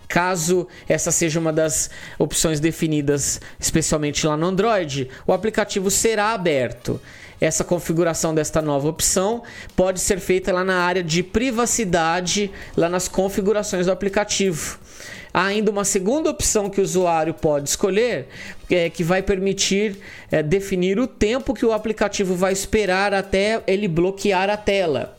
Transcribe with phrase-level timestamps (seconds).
[0.07, 6.99] Caso essa seja uma das opções definidas, especialmente lá no Android, o aplicativo será aberto.
[7.39, 9.41] Essa configuração desta nova opção
[9.75, 14.79] pode ser feita lá na área de privacidade, lá nas configurações do aplicativo.
[15.33, 18.27] Há ainda uma segunda opção que o usuário pode escolher,
[18.69, 19.97] é, que vai permitir
[20.29, 25.17] é, definir o tempo que o aplicativo vai esperar até ele bloquear a tela.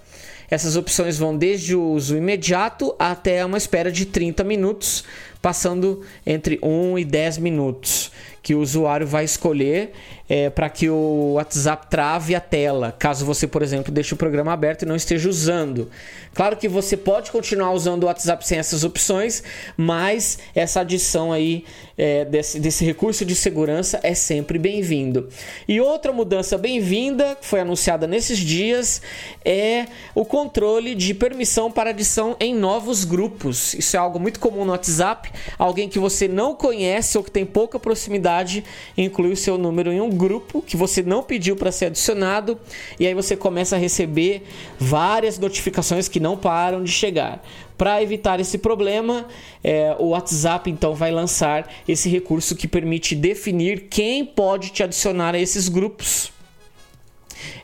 [0.52, 5.02] Essas opções vão desde o uso imediato até uma espera de 30 minutos
[5.40, 9.92] passando entre 1 e 10 minutos que o usuário vai escolher
[10.32, 14.50] é, para que o WhatsApp trave a tela, caso você, por exemplo, deixe o programa
[14.50, 15.90] aberto e não esteja usando.
[16.32, 19.42] Claro que você pode continuar usando o WhatsApp sem essas opções,
[19.76, 21.66] mas essa adição aí
[21.98, 25.28] é, desse, desse recurso de segurança é sempre bem-vindo.
[25.68, 29.02] E outra mudança bem-vinda, que foi anunciada nesses dias,
[29.44, 29.84] é
[30.14, 33.74] o controle de permissão para adição em novos grupos.
[33.74, 35.30] Isso é algo muito comum no WhatsApp.
[35.58, 38.64] Alguém que você não conhece ou que tem pouca proximidade
[38.96, 40.21] inclui o seu número em um grupo
[40.66, 42.58] que você não pediu para ser adicionado
[42.98, 44.42] e aí você começa a receber
[44.78, 47.44] várias notificações que não param de chegar.
[47.76, 49.26] Para evitar esse problema,
[49.64, 55.34] é, o WhatsApp então vai lançar esse recurso que permite definir quem pode te adicionar
[55.34, 56.32] a esses grupos.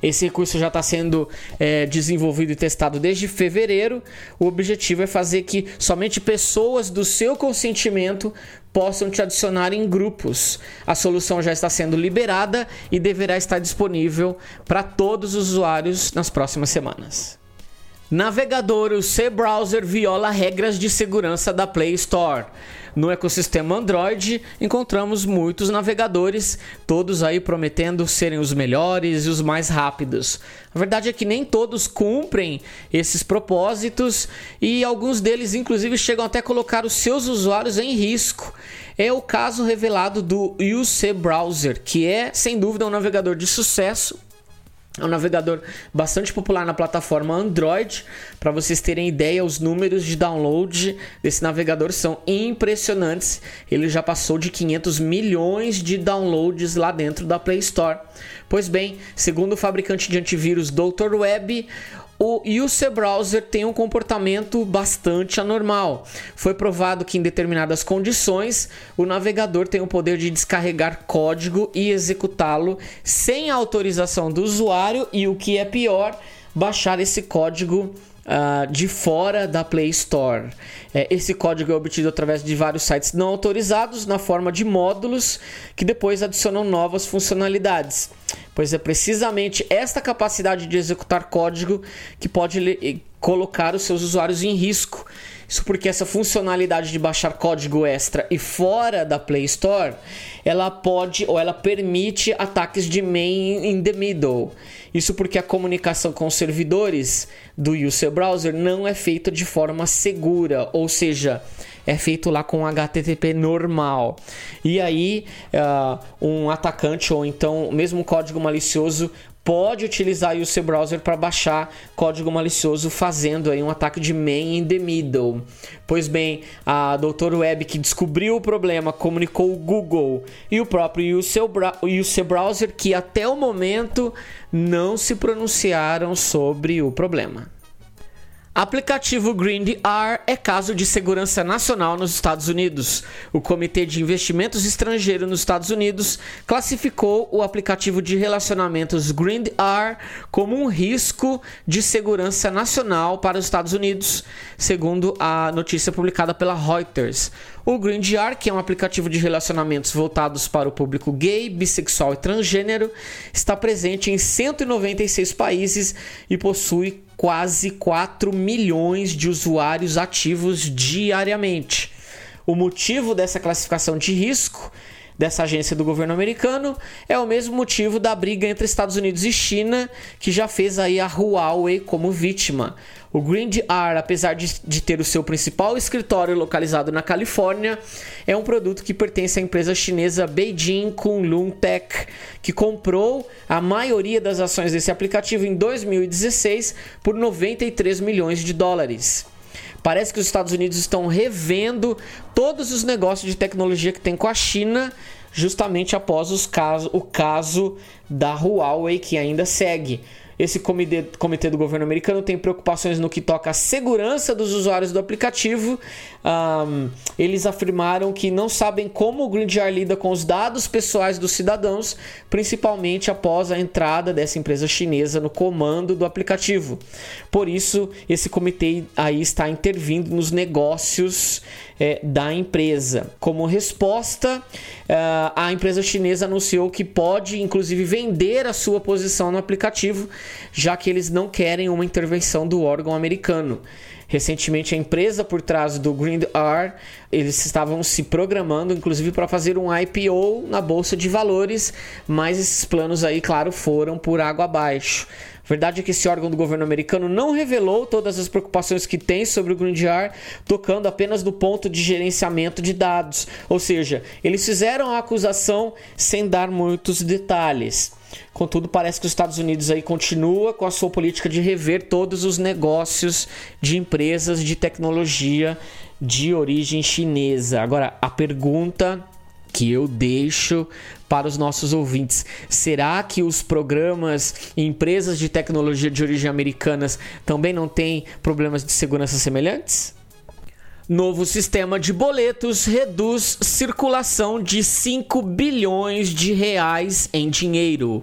[0.02, 4.02] Esse recurso já está sendo é, desenvolvido e testado desde fevereiro.
[4.38, 8.32] O objetivo é fazer que somente pessoas do seu consentimento
[8.78, 10.60] possam te adicionar em grupos.
[10.86, 16.30] A solução já está sendo liberada e deverá estar disponível para todos os usuários nas
[16.30, 17.36] próximas semanas.
[18.08, 22.46] Navegador, o C-Browser viola regras de segurança da Play Store.
[22.98, 29.68] No ecossistema Android, encontramos muitos navegadores, todos aí prometendo serem os melhores e os mais
[29.68, 30.40] rápidos.
[30.74, 32.60] A verdade é que nem todos cumprem
[32.92, 34.28] esses propósitos
[34.60, 38.52] e alguns deles, inclusive, chegam até colocar os seus usuários em risco.
[38.98, 44.18] É o caso revelado do UC Browser, que é, sem dúvida, um navegador de sucesso
[45.00, 45.60] é um navegador
[45.94, 48.04] bastante popular na plataforma Android.
[48.40, 53.40] Para vocês terem ideia, os números de download desse navegador são impressionantes.
[53.70, 57.98] Ele já passou de 500 milhões de downloads lá dentro da Play Store.
[58.48, 61.14] Pois bem, segundo o fabricante de antivírus Dr.
[61.14, 61.68] Web,
[62.18, 66.04] o UC Browser tem um comportamento bastante anormal.
[66.34, 71.90] Foi provado que em determinadas condições o navegador tem o poder de descarregar código e
[71.90, 76.18] executá-lo sem autorização do usuário e o que é pior,
[76.52, 77.94] baixar esse código
[78.28, 80.50] Uh, de fora da Play Store.
[80.92, 85.40] É, esse código é obtido através de vários sites não autorizados na forma de módulos
[85.74, 88.10] que depois adicionam novas funcionalidades.
[88.54, 91.80] Pois é precisamente esta capacidade de executar código
[92.20, 95.06] que pode colocar os seus usuários em risco.
[95.48, 99.94] Isso porque essa funcionalidade de baixar código extra e fora da Play Store,
[100.44, 104.52] ela pode ou ela permite ataques de main in the middle.
[104.92, 109.86] Isso porque a comunicação com os servidores do user browser não é feita de forma
[109.86, 111.42] segura, ou seja,
[111.86, 114.16] é feito lá com HTTP normal.
[114.62, 115.24] E aí,
[115.54, 119.10] uh, um atacante ou então mesmo um código malicioso
[119.48, 124.30] pode utilizar o seu browser para baixar código malicioso fazendo aí um ataque de man
[124.30, 125.40] in the middle.
[125.86, 127.34] Pois bem, a Dr.
[127.34, 133.26] Web que descobriu o problema comunicou o Google e o próprio UC Browser que até
[133.26, 134.12] o momento
[134.52, 137.57] não se pronunciaram sobre o problema.
[138.54, 143.04] Aplicativo GreenDR é caso de segurança nacional nos Estados Unidos.
[143.32, 149.96] O Comitê de Investimentos Estrangeiro nos Estados Unidos classificou o aplicativo de relacionamentos GreenDR
[150.30, 154.24] como um risco de segurança nacional para os Estados Unidos,
[154.56, 157.30] segundo a notícia publicada pela Reuters.
[157.64, 162.16] O GreenDR, que é um aplicativo de relacionamentos voltados para o público gay, bissexual e
[162.16, 162.90] transgênero,
[163.32, 165.94] está presente em 196 países
[166.28, 171.92] e possui quase 4 milhões de usuários ativos diariamente.
[172.46, 174.72] O motivo dessa classificação de risco
[175.18, 179.32] dessa agência do governo americano é o mesmo motivo da briga entre Estados Unidos e
[179.32, 182.76] China, que já fez aí a Huawei como vítima.
[183.10, 187.78] O GreenDR, apesar de, de, ter o seu principal escritório localizado na Califórnia,
[188.26, 192.06] é um produto que pertence à empresa chinesa Beijing Kunlun Tech,
[192.42, 199.24] que comprou a maioria das ações desse aplicativo em 2016 por 93 milhões de dólares.
[199.82, 201.96] Parece que os Estados Unidos estão revendo
[202.34, 204.92] todos os negócios de tecnologia que tem com a China,
[205.32, 210.02] justamente após caso, o caso da Huawei, que ainda segue.
[210.38, 214.92] Esse comitê, comitê do governo americano tem preocupações no que toca à segurança dos usuários
[214.92, 215.80] do aplicativo.
[216.24, 221.32] Um, eles afirmaram que não sabem como o GreenDR lida com os dados pessoais dos
[221.32, 221.96] cidadãos,
[222.30, 226.78] principalmente após a entrada dessa empresa chinesa no comando do aplicativo.
[227.30, 231.42] Por isso, esse comitê aí está intervindo nos negócios
[231.78, 233.10] é, da empresa.
[233.20, 239.38] Como resposta, uh, a empresa chinesa anunciou que pode, inclusive, vender a sua posição no
[239.38, 240.08] aplicativo,
[240.52, 243.60] já que eles não querem uma intervenção do órgão americano.
[244.10, 246.72] Recentemente, a empresa por trás do GreenR,
[247.12, 251.74] eles estavam se programando, inclusive, para fazer um IPO na bolsa de valores,
[252.06, 255.06] mas esses planos aí, claro, foram por água abaixo.
[255.48, 259.24] Verdade é que esse órgão do governo americano não revelou todas as preocupações que tem
[259.24, 260.12] sobre o GreenDR,
[260.46, 263.26] tocando apenas no ponto de gerenciamento de dados.
[263.48, 267.92] Ou seja, eles fizeram a acusação sem dar muitos detalhes.
[268.32, 272.24] Contudo, parece que os Estados Unidos aí continua com a sua política de rever todos
[272.24, 273.28] os negócios
[273.60, 275.58] de empresas de tecnologia
[276.00, 277.60] de origem chinesa.
[277.60, 279.04] Agora, a pergunta
[279.52, 280.66] que eu deixo
[281.08, 282.24] para os nossos ouvintes.
[282.48, 288.64] Será que os programas e empresas de tecnologia de origem americanas também não têm problemas
[288.64, 289.94] de segurança semelhantes?
[290.88, 298.02] Novo sistema de boletos reduz circulação de 5 bilhões de reais em dinheiro.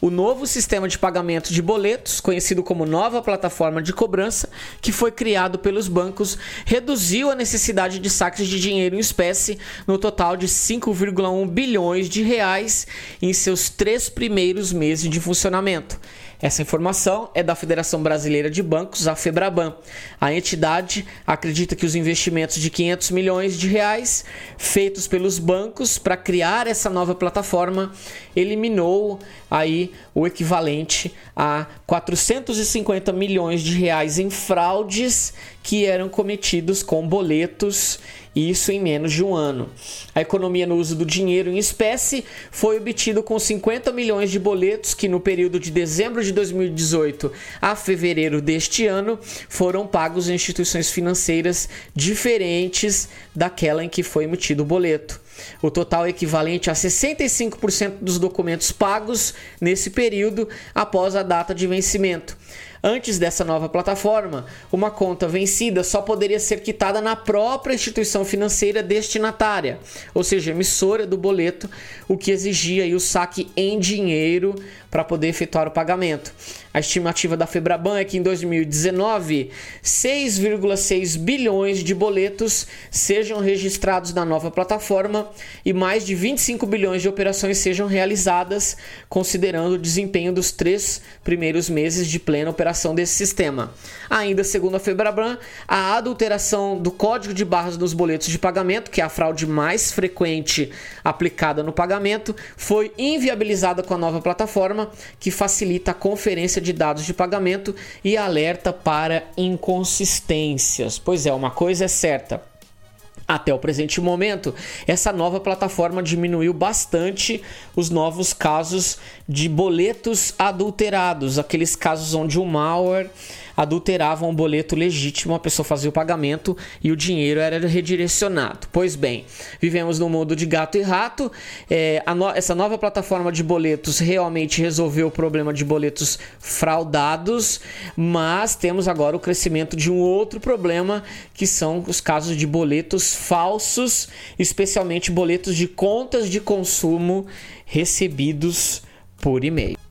[0.00, 4.48] O novo sistema de pagamento de boletos, conhecido como nova plataforma de cobrança,
[4.80, 9.98] que foi criado pelos bancos, reduziu a necessidade de saques de dinheiro em espécie no
[9.98, 12.86] total de 5,1 bilhões de reais
[13.20, 16.00] em seus três primeiros meses de funcionamento.
[16.42, 19.74] Essa informação é da Federação Brasileira de Bancos, a Febraban.
[20.18, 24.24] A entidade acredita que os investimentos de 500 milhões de reais
[24.56, 27.92] feitos pelos bancos para criar essa nova plataforma
[28.34, 29.18] eliminou
[29.50, 37.98] aí o equivalente a 450 milhões de reais em fraudes que eram cometidos com boletos
[38.34, 39.68] isso em menos de um ano.
[40.14, 44.94] A economia no uso do dinheiro em espécie foi obtido com 50 milhões de boletos
[44.94, 50.90] que no período de dezembro de 2018 a fevereiro deste ano foram pagos em instituições
[50.90, 55.20] financeiras diferentes daquela em que foi emitido o boleto.
[55.62, 62.36] O total equivalente a 65% dos documentos pagos nesse período após a data de vencimento.
[62.82, 68.82] Antes dessa nova plataforma, uma conta vencida só poderia ser quitada na própria instituição financeira
[68.82, 69.78] destinatária,
[70.14, 71.68] ou seja, emissora do boleto,
[72.08, 74.54] o que exigia o saque em dinheiro
[74.90, 76.32] para poder efetuar o pagamento.
[76.72, 79.50] A estimativa da Febraban é que em 2019,
[79.82, 85.28] 6,6 bilhões de boletos sejam registrados na nova plataforma
[85.64, 88.76] e mais de 25 bilhões de operações sejam realizadas,
[89.08, 93.72] considerando o desempenho dos três primeiros meses de plena operação desse sistema.
[94.08, 99.00] Ainda segundo a Febraban, a adulteração do código de barras nos boletos de pagamento, que
[99.00, 100.70] é a fraude mais frequente
[101.02, 104.79] aplicada no pagamento, foi inviabilizada com a nova plataforma,
[105.18, 110.98] que facilita a conferência de dados de pagamento e alerta para inconsistências.
[110.98, 112.42] Pois é, uma coisa é certa.
[113.26, 114.52] Até o presente momento,
[114.88, 117.40] essa nova plataforma diminuiu bastante
[117.76, 123.08] os novos casos de boletos adulterados, aqueles casos onde o malware
[123.60, 128.66] adulteravam um boleto legítimo, a pessoa fazia o pagamento e o dinheiro era redirecionado.
[128.72, 129.26] Pois bem,
[129.60, 131.30] vivemos num mundo de gato e rato.
[131.68, 137.60] É, no, essa nova plataforma de boletos realmente resolveu o problema de boletos fraudados,
[137.94, 141.02] mas temos agora o crescimento de um outro problema
[141.34, 147.26] que são os casos de boletos falsos, especialmente boletos de contas de consumo
[147.66, 148.82] recebidos
[149.20, 149.89] por e-mail.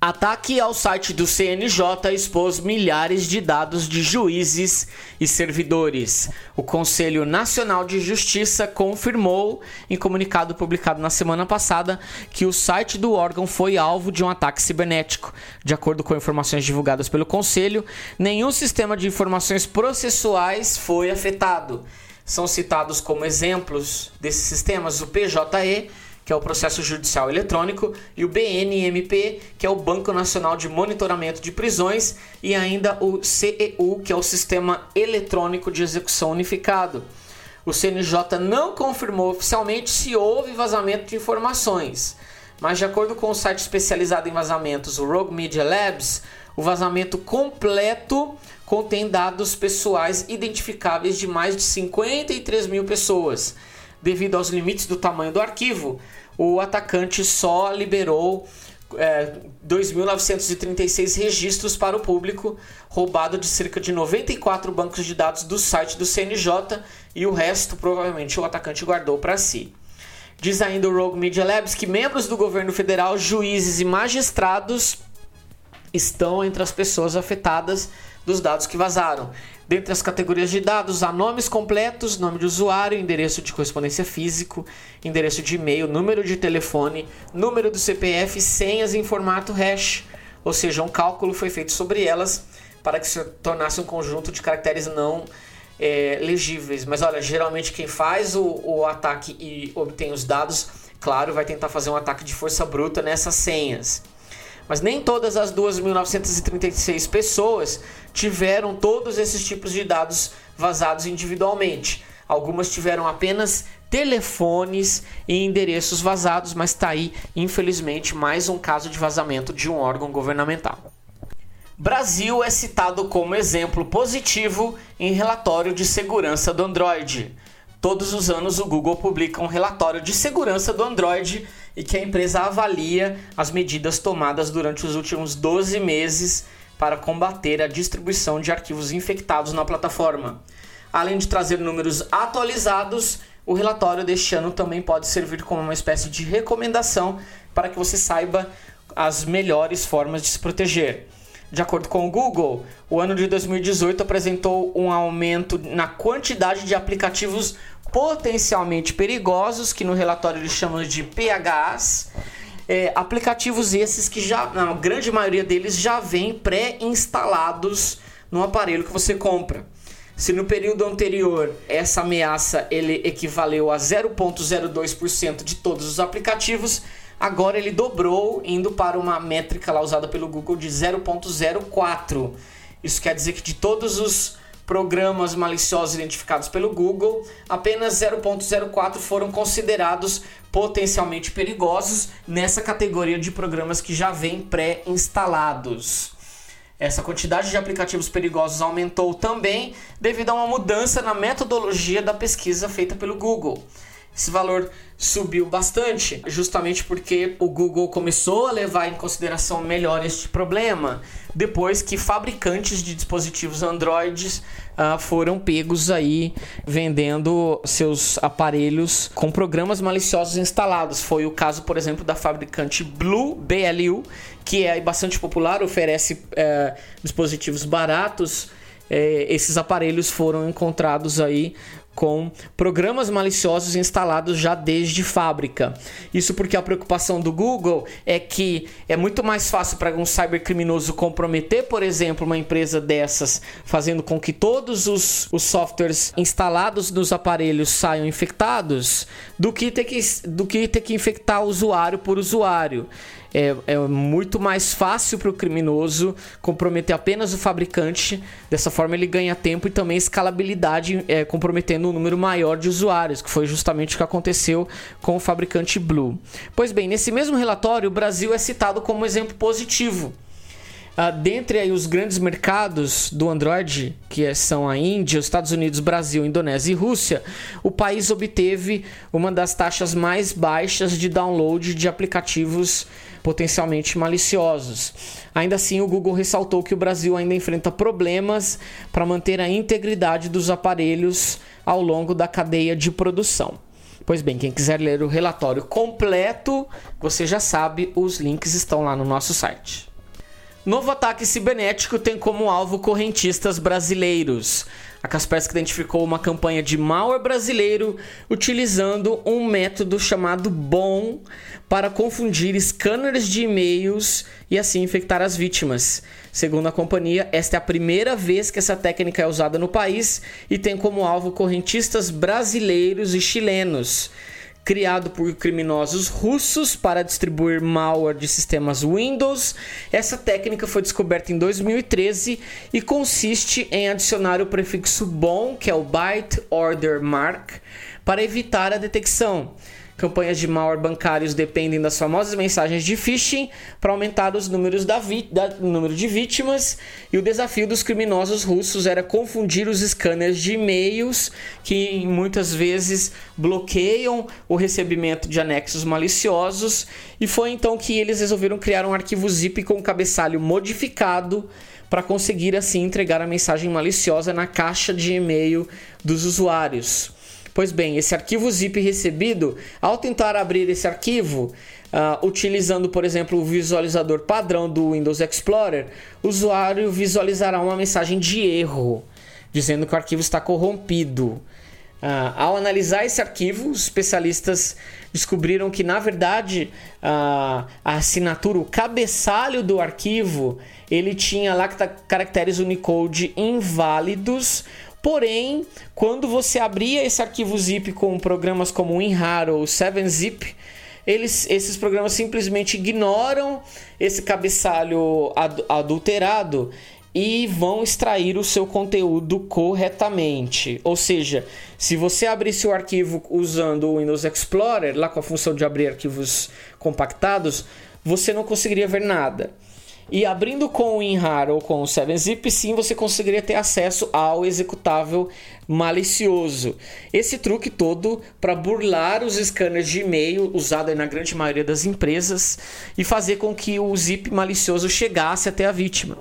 [0.00, 4.86] Ataque ao site do CNJ expôs milhares de dados de juízes
[5.18, 6.30] e servidores.
[6.54, 11.98] O Conselho Nacional de Justiça confirmou, em comunicado publicado na semana passada,
[12.30, 15.34] que o site do órgão foi alvo de um ataque cibernético.
[15.64, 17.84] De acordo com informações divulgadas pelo Conselho,
[18.16, 21.84] nenhum sistema de informações processuais foi afetado.
[22.24, 25.90] São citados como exemplos desses sistemas o PJE
[26.28, 30.68] que é o processo judicial eletrônico, e o BNMP, que é o Banco Nacional de
[30.68, 37.02] Monitoramento de Prisões, e ainda o CEU, que é o Sistema Eletrônico de Execução Unificado.
[37.64, 42.14] O CNJ não confirmou oficialmente se houve vazamento de informações,
[42.60, 46.20] mas de acordo com o site especializado em vazamentos, o Rogue Media Labs,
[46.54, 48.36] o vazamento completo
[48.66, 53.54] contém dados pessoais identificáveis de mais de 53 mil pessoas.
[54.00, 56.00] Devido aos limites do tamanho do arquivo,
[56.38, 58.48] o atacante só liberou
[58.96, 59.34] é,
[59.66, 62.56] 2.936 registros para o público,
[62.88, 66.80] roubado de cerca de 94 bancos de dados do site do CNJ
[67.14, 69.74] e o resto provavelmente o atacante guardou para si.
[70.40, 74.98] Diz ainda o Rogue Media Labs que membros do governo federal, juízes e magistrados
[75.92, 77.90] estão entre as pessoas afetadas
[78.24, 79.32] dos dados que vazaram.
[79.68, 84.64] Dentre as categorias de dados, há nomes completos, nome de usuário, endereço de correspondência físico,
[85.04, 90.06] endereço de e-mail, número de telefone, número do CPF, senhas em formato hash,
[90.42, 92.46] ou seja, um cálculo foi feito sobre elas
[92.82, 95.26] para que se tornasse um conjunto de caracteres não
[95.78, 96.86] é, legíveis.
[96.86, 101.68] Mas olha, geralmente quem faz o, o ataque e obtém os dados, claro, vai tentar
[101.68, 104.02] fazer um ataque de força bruta nessas senhas.
[104.68, 107.80] Mas nem todas as 2.936 pessoas
[108.12, 112.04] tiveram todos esses tipos de dados vazados individualmente.
[112.28, 118.98] Algumas tiveram apenas telefones e endereços vazados, mas está aí, infelizmente, mais um caso de
[118.98, 120.92] vazamento de um órgão governamental.
[121.76, 127.34] Brasil é citado como exemplo positivo em relatório de segurança do Android.
[127.80, 131.46] Todos os anos o Google publica um relatório de segurança do Android
[131.78, 136.44] e que a empresa avalia as medidas tomadas durante os últimos 12 meses
[136.76, 140.42] para combater a distribuição de arquivos infectados na plataforma.
[140.92, 146.10] Além de trazer números atualizados, o relatório deste ano também pode servir como uma espécie
[146.10, 147.20] de recomendação
[147.54, 148.50] para que você saiba
[148.96, 151.06] as melhores formas de se proteger.
[151.50, 156.74] De acordo com o Google, o ano de 2018 apresentou um aumento na quantidade de
[156.74, 157.56] aplicativos
[157.92, 162.10] potencialmente perigosos, que no relatório eles chamam de PHs.
[162.68, 167.98] É, aplicativos esses que já, a grande maioria deles já vêm pré-instalados
[168.30, 169.66] no aparelho que você compra.
[170.14, 176.82] Se no período anterior essa ameaça ele equivaleu a 0,02% de todos os aplicativos,
[177.20, 182.32] Agora ele dobrou, indo para uma métrica lá usada pelo Google de 0.04.
[182.82, 184.38] Isso quer dizer que de todos os
[184.68, 193.80] programas maliciosos identificados pelo Google, apenas 0.04 foram considerados potencialmente perigosos nessa categoria de programas
[193.80, 196.12] que já vêm pré-instalados.
[196.78, 202.68] Essa quantidade de aplicativos perigosos aumentou também devido a uma mudança na metodologia da pesquisa
[202.68, 203.64] feita pelo Google.
[204.18, 210.28] Esse valor subiu bastante, justamente porque o Google começou a levar em consideração melhor este
[210.28, 211.00] problema
[211.32, 214.42] depois que fabricantes de dispositivos Android
[214.76, 216.34] uh, foram pegos aí
[216.66, 221.00] vendendo seus aparelhos com programas maliciosos instalados.
[221.00, 224.02] Foi o caso, por exemplo, da fabricante Blue BLU,
[224.44, 228.50] que é bastante popular, oferece uh, dispositivos baratos.
[228.90, 231.54] Eh, esses aparelhos foram encontrados aí
[231.98, 235.74] com programas maliciosos instalados já desde fábrica.
[236.14, 240.94] Isso porque a preocupação do Google é que é muito mais fácil para um cybercriminoso
[240.94, 247.12] comprometer, por exemplo, uma empresa dessas, fazendo com que todos os, os softwares instalados nos
[247.12, 252.86] aparelhos saiam infectados, do que ter que, do que, ter que infectar usuário por usuário
[253.32, 258.22] é, é muito mais fácil para o criminoso comprometer apenas o fabricante.
[258.50, 263.20] Dessa forma, ele ganha tempo e também escalabilidade, é, comprometendo um número maior de usuários,
[263.20, 264.66] que foi justamente o que aconteceu
[265.02, 266.18] com o fabricante Blue.
[266.56, 270.12] Pois bem, nesse mesmo relatório, o Brasil é citado como exemplo positivo.
[270.98, 275.78] Uh, dentre aí os grandes mercados do Android, que são a Índia, os Estados Unidos,
[275.78, 277.22] Brasil, Indonésia e Rússia,
[277.62, 282.88] o país obteve uma das taxas mais baixas de download de aplicativos
[283.22, 284.94] potencialmente maliciosos.
[285.34, 288.58] Ainda assim, o Google ressaltou que o Brasil ainda enfrenta problemas
[288.92, 293.58] para manter a integridade dos aparelhos ao longo da cadeia de produção.
[294.06, 296.66] Pois bem, quem quiser ler o relatório completo,
[296.98, 299.88] você já sabe, os links estão lá no nosso site.
[300.64, 304.66] Novo ataque cibernético tem como alvo correntistas brasileiros.
[305.00, 307.96] A Kaspersky identificou uma campanha de malware brasileiro
[308.28, 311.20] utilizando um método chamado BOM
[311.68, 316.02] para confundir scanners de e-mails e assim infectar as vítimas.
[316.32, 320.20] Segundo a companhia, esta é a primeira vez que essa técnica é usada no país
[320.50, 324.10] e tem como alvo correntistas brasileiros e chilenos
[324.64, 329.54] criado por criminosos russos para distribuir malware de sistemas Windows.
[329.90, 332.38] Essa técnica foi descoberta em 2013
[332.72, 337.52] e consiste em adicionar o prefixo BOM, que é o Byte Order Mark,
[338.04, 339.54] para evitar a detecção.
[339.98, 345.00] Campanhas de malware bancários dependem das famosas mensagens de phishing para aumentar os números da,
[345.32, 346.78] da número de vítimas.
[347.12, 351.32] E o desafio dos criminosos russos era confundir os scanners de e-mails
[351.64, 356.86] que muitas vezes bloqueiam o recebimento de anexos maliciosos.
[357.20, 361.50] E foi então que eles resolveram criar um arquivo zip com cabeçalho modificado
[361.90, 365.68] para conseguir assim entregar a mensagem maliciosa na caixa de e-mail
[366.04, 367.17] dos usuários.
[367.58, 371.52] Pois bem, esse arquivo zip recebido, ao tentar abrir esse arquivo,
[371.92, 375.86] uh, utilizando, por exemplo, o visualizador padrão do Windows Explorer,
[376.22, 379.02] o usuário visualizará uma mensagem de erro,
[379.52, 381.42] dizendo que o arquivo está corrompido.
[382.00, 384.76] Uh, ao analisar esse arquivo, os especialistas
[385.12, 386.70] descobriram que, na verdade,
[387.02, 394.64] uh, a assinatura, o cabeçalho do arquivo, ele tinha lá caracteres Unicode inválidos.
[395.02, 400.54] Porém, quando você abria esse arquivo zip com programas como WinRAR ou 7-zip,
[401.06, 403.62] eles, esses programas simplesmente ignoram
[403.98, 405.32] esse cabeçalho
[405.68, 406.70] adulterado
[407.14, 410.80] e vão extrair o seu conteúdo corretamente.
[410.84, 411.46] Ou seja,
[411.78, 415.88] se você abrisse o arquivo usando o Windows Explorer, lá com a função de abrir
[415.88, 417.64] arquivos compactados,
[418.04, 419.50] você não conseguiria ver nada.
[420.10, 424.46] E abrindo com o WinRAR ou com o 7-Zip, sim, você conseguiria ter acesso ao
[424.46, 425.28] executável
[425.68, 426.76] malicioso.
[427.12, 432.58] Esse truque todo para burlar os scanners de e-mail usado na grande maioria das empresas
[432.96, 436.16] e fazer com que o zip malicioso chegasse até a vítima.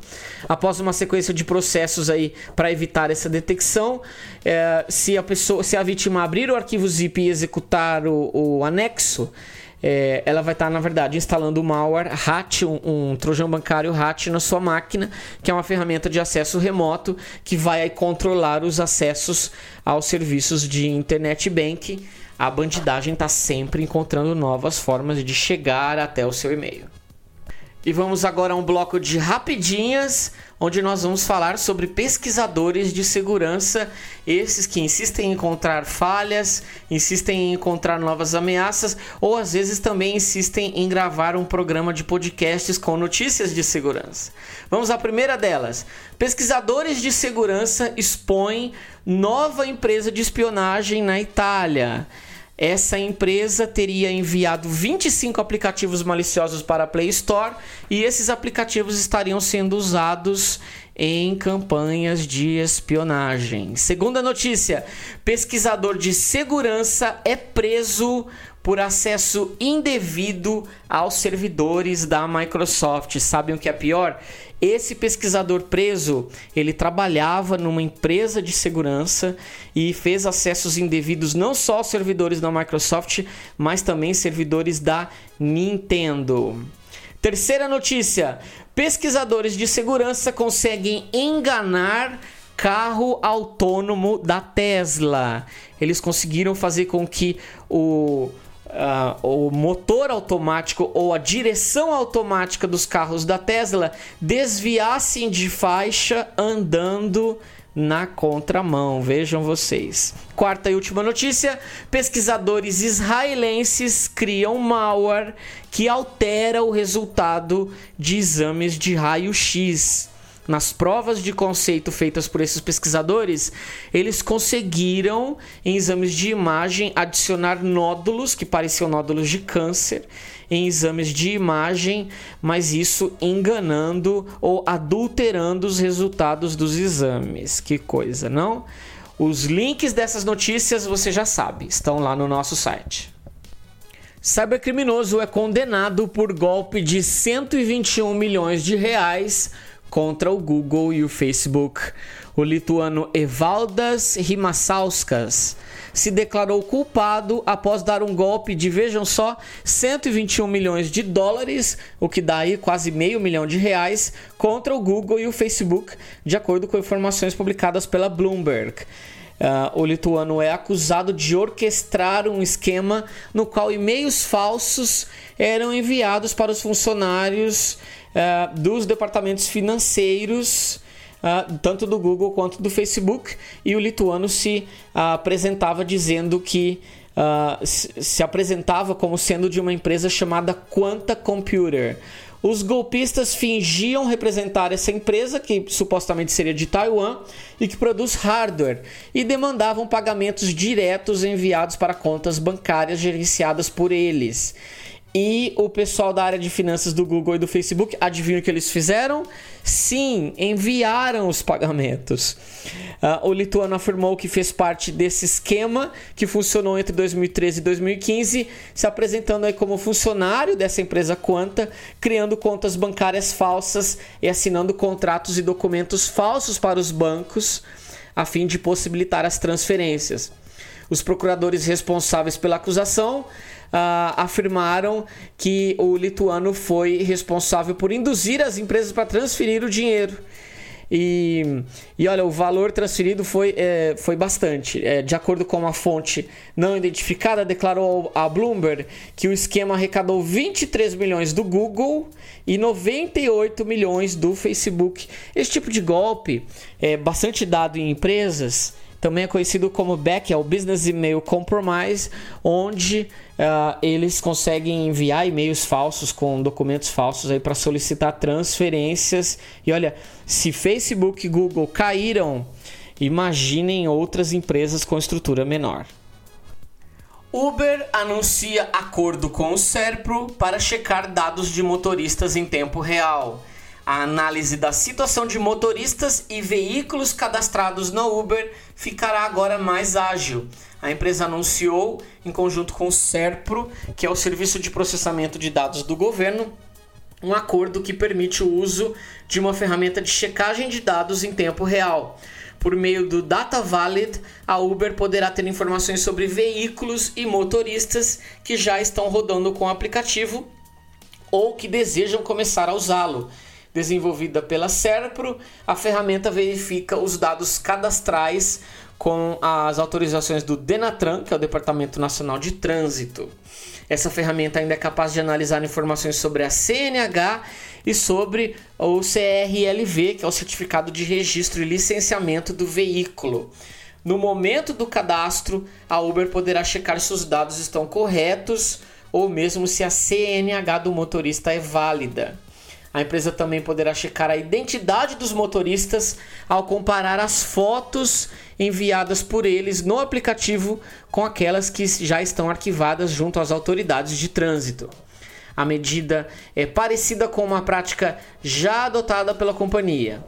[0.49, 4.01] Após uma sequência de processos aí para evitar essa detecção,
[4.43, 8.65] é, se a pessoa, se a vítima abrir o arquivo zip e executar o, o
[8.65, 9.31] anexo
[9.81, 13.93] é, ela vai estar, tá, na verdade, instalando o malware HAT, um, um trojão bancário
[13.93, 15.11] HAT na sua máquina,
[15.43, 19.51] que é uma ferramenta de acesso remoto que vai controlar os acessos
[19.85, 22.07] aos serviços de internet banking.
[22.39, 26.85] A bandidagem está sempre encontrando novas formas de chegar até o seu e-mail.
[27.85, 33.03] E vamos agora a um bloco de rapidinhas, onde nós vamos falar sobre pesquisadores de
[33.03, 33.89] segurança,
[34.25, 40.15] esses que insistem em encontrar falhas, insistem em encontrar novas ameaças, ou às vezes também
[40.15, 44.31] insistem em gravar um programa de podcasts com notícias de segurança.
[44.69, 45.85] Vamos à primeira delas.
[46.17, 48.73] Pesquisadores de segurança expõem
[49.05, 52.07] nova empresa de espionagem na Itália
[52.57, 57.55] essa empresa teria enviado 25 aplicativos maliciosos para a Play Store
[57.89, 60.59] e esses aplicativos estariam sendo usados
[60.95, 63.75] em campanhas de espionagem.
[63.75, 64.83] Segunda notícia:
[65.23, 68.25] pesquisador de segurança é preso
[68.67, 73.17] por acesso indevido aos servidores da Microsoft.
[73.17, 74.19] Sabem o que é pior?
[74.59, 79.37] Esse pesquisador preso, ele trabalhava numa empresa de segurança
[79.73, 83.23] e fez acessos indevidos não só aos servidores da Microsoft,
[83.57, 85.07] mas também servidores da
[85.39, 86.61] Nintendo.
[87.21, 88.37] Terceira notícia:
[88.75, 92.19] pesquisadores de segurança conseguem enganar
[92.57, 95.45] carro autônomo da Tesla.
[95.79, 97.37] Eles conseguiram fazer com que
[97.69, 98.29] o
[98.77, 106.27] Uh, o motor automático ou a direção automática dos carros da Tesla desviassem de faixa
[106.37, 107.39] andando
[107.75, 109.01] na contramão.
[109.01, 110.13] Vejam vocês.
[110.35, 111.59] Quarta e última notícia:
[111.89, 115.33] pesquisadores israelenses criam malware
[115.71, 120.09] que altera o resultado de exames de raio-x
[120.47, 123.51] nas provas de conceito feitas por esses pesquisadores,
[123.93, 130.05] eles conseguiram, em exames de imagem, adicionar nódulos que pareciam nódulos de câncer
[130.49, 132.07] em exames de imagem,
[132.41, 137.59] mas isso enganando ou adulterando os resultados dos exames.
[137.59, 138.65] Que coisa, não?
[139.19, 143.13] Os links dessas notícias você já sabe, estão lá no nosso site.
[144.21, 149.51] Cybercriminoso é condenado por golpe de 121 milhões de reais
[149.89, 151.81] contra o Google e o Facebook.
[152.35, 155.57] O lituano Evaldas Rimasauskas
[155.93, 162.07] se declarou culpado após dar um golpe de, vejam só, 121 milhões de dólares, o
[162.07, 166.37] que dá aí quase meio milhão de reais, contra o Google e o Facebook, de
[166.37, 168.83] acordo com informações publicadas pela Bloomberg.
[169.39, 175.05] Uh, o lituano é acusado de orquestrar um esquema no qual e-mails falsos
[175.37, 177.77] eram enviados para os funcionários
[178.15, 180.79] uh, dos departamentos financeiros.
[181.17, 186.79] Uh, tanto do Google quanto do Facebook, e o lituano se uh, apresentava dizendo que
[187.17, 191.97] uh, se apresentava como sendo de uma empresa chamada Quanta Computer.
[192.41, 197.17] Os golpistas fingiam representar essa empresa, que supostamente seria de Taiwan
[197.59, 204.53] e que produz hardware, e demandavam pagamentos diretos enviados para contas bancárias gerenciadas por eles.
[205.19, 208.51] E o pessoal da área de finanças do Google e do Facebook, adivinha o que
[208.51, 209.23] eles fizeram?
[209.63, 212.37] Sim, enviaram os pagamentos.
[213.01, 218.47] Uh, o lituano afirmou que fez parte desse esquema que funcionou entre 2013 e 2015,
[218.75, 221.67] se apresentando aí como funcionário dessa empresa Quanta,
[221.99, 227.63] criando contas bancárias falsas e assinando contratos e documentos falsos para os bancos,
[228.15, 230.31] a fim de possibilitar as transferências.
[230.91, 233.25] Os procuradores responsáveis pela acusação
[233.67, 235.05] uh, afirmaram
[235.37, 240.17] que o lituano foi responsável por induzir as empresas para transferir o dinheiro.
[240.89, 241.63] E,
[241.99, 244.83] e olha, o valor transferido foi, é, foi bastante.
[244.85, 250.23] É, de acordo com uma fonte não identificada, declarou a Bloomberg que o esquema arrecadou
[250.23, 252.09] 23 milhões do Google
[252.45, 255.07] e 98 milhões do Facebook.
[255.35, 256.45] Esse tipo de golpe
[256.79, 262.09] é bastante dado em empresas também é conhecido como BEC, é o Business Email Compromise,
[262.43, 263.07] onde
[263.37, 269.37] uh, eles conseguem enviar e-mails falsos com documentos falsos aí para solicitar transferências.
[269.65, 272.45] E olha, se Facebook e Google caíram,
[272.99, 275.85] imaginem outras empresas com estrutura menor.
[277.31, 283.43] Uber anuncia acordo com o Serpro para checar dados de motoristas em tempo real.
[283.87, 290.49] A análise da situação de motoristas e veículos cadastrados no Uber ficará agora mais ágil.
[290.81, 295.49] A empresa anunciou, em conjunto com o SERPRO, que é o Serviço de Processamento de
[295.49, 296.51] Dados do Governo,
[297.23, 298.93] um acordo que permite o uso
[299.25, 302.19] de uma ferramenta de checagem de dados em tempo real.
[302.59, 308.57] Por meio do Data Valid, a Uber poderá ter informações sobre veículos e motoristas que
[308.57, 310.45] já estão rodando com o aplicativo
[311.31, 313.31] ou que desejam começar a usá-lo
[313.77, 315.37] desenvolvida pela Serpro,
[315.67, 318.61] a ferramenta verifica os dados cadastrais
[318.97, 323.29] com as autorizações do Denatran, que é o Departamento Nacional de Trânsito.
[323.87, 327.43] Essa ferramenta ainda é capaz de analisar informações sobre a CNH
[327.85, 333.51] e sobre o CRLV, que é o Certificado de Registro e Licenciamento do Veículo.
[334.03, 338.79] No momento do cadastro, a Uber poderá checar se os dados estão corretos
[339.11, 342.46] ou mesmo se a CNH do motorista é válida.
[342.93, 349.45] A empresa também poderá checar a identidade dos motoristas ao comparar as fotos enviadas por
[349.45, 350.79] eles no aplicativo
[351.11, 354.89] com aquelas que já estão arquivadas junto às autoridades de trânsito.
[355.55, 360.23] A medida é parecida com uma prática já adotada pela companhia.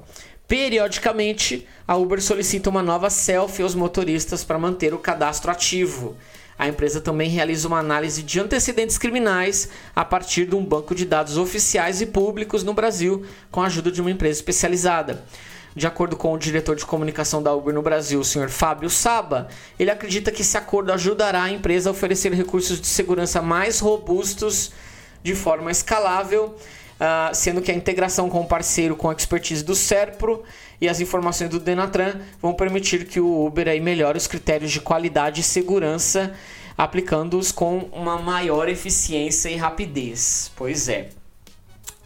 [0.48, 6.18] Periodicamente, a Uber solicita uma nova selfie aos motoristas para manter o cadastro ativo.
[6.60, 11.06] A empresa também realiza uma análise de antecedentes criminais a partir de um banco de
[11.06, 15.24] dados oficiais e públicos no Brasil, com a ajuda de uma empresa especializada.
[15.74, 18.50] De acordo com o diretor de comunicação da Uber no Brasil, o Sr.
[18.50, 19.48] Fábio Saba,
[19.80, 24.74] ele acredita que esse acordo ajudará a empresa a oferecer recursos de segurança mais robustos
[25.24, 26.58] de forma escalável
[27.00, 30.44] uh, sendo que a integração com o parceiro com a expertise do Serpro
[30.82, 34.82] e as informações do Denatran vão permitir que o Uber aí melhore os critérios de
[34.82, 36.34] qualidade e segurança,
[36.78, 40.52] aplicando-os com uma maior eficiência e rapidez.
[40.56, 41.10] Pois é.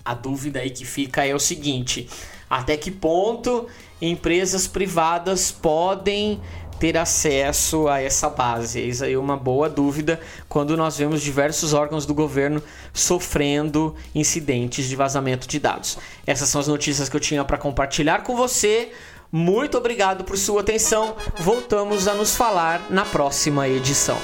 [0.06, 2.10] A dúvida aí que fica é o seguinte:
[2.50, 3.68] até que ponto
[4.02, 6.42] empresas privadas podem
[6.84, 8.78] ter acesso a essa base?
[8.78, 10.20] Eis aí uma boa dúvida
[10.50, 15.98] quando nós vemos diversos órgãos do governo sofrendo incidentes de vazamento de dados.
[16.28, 18.92] Essas são as notícias que eu tinha para compartilhar com você.
[19.32, 21.16] Muito obrigado por sua atenção.
[21.40, 24.18] Voltamos a nos falar na próxima edição.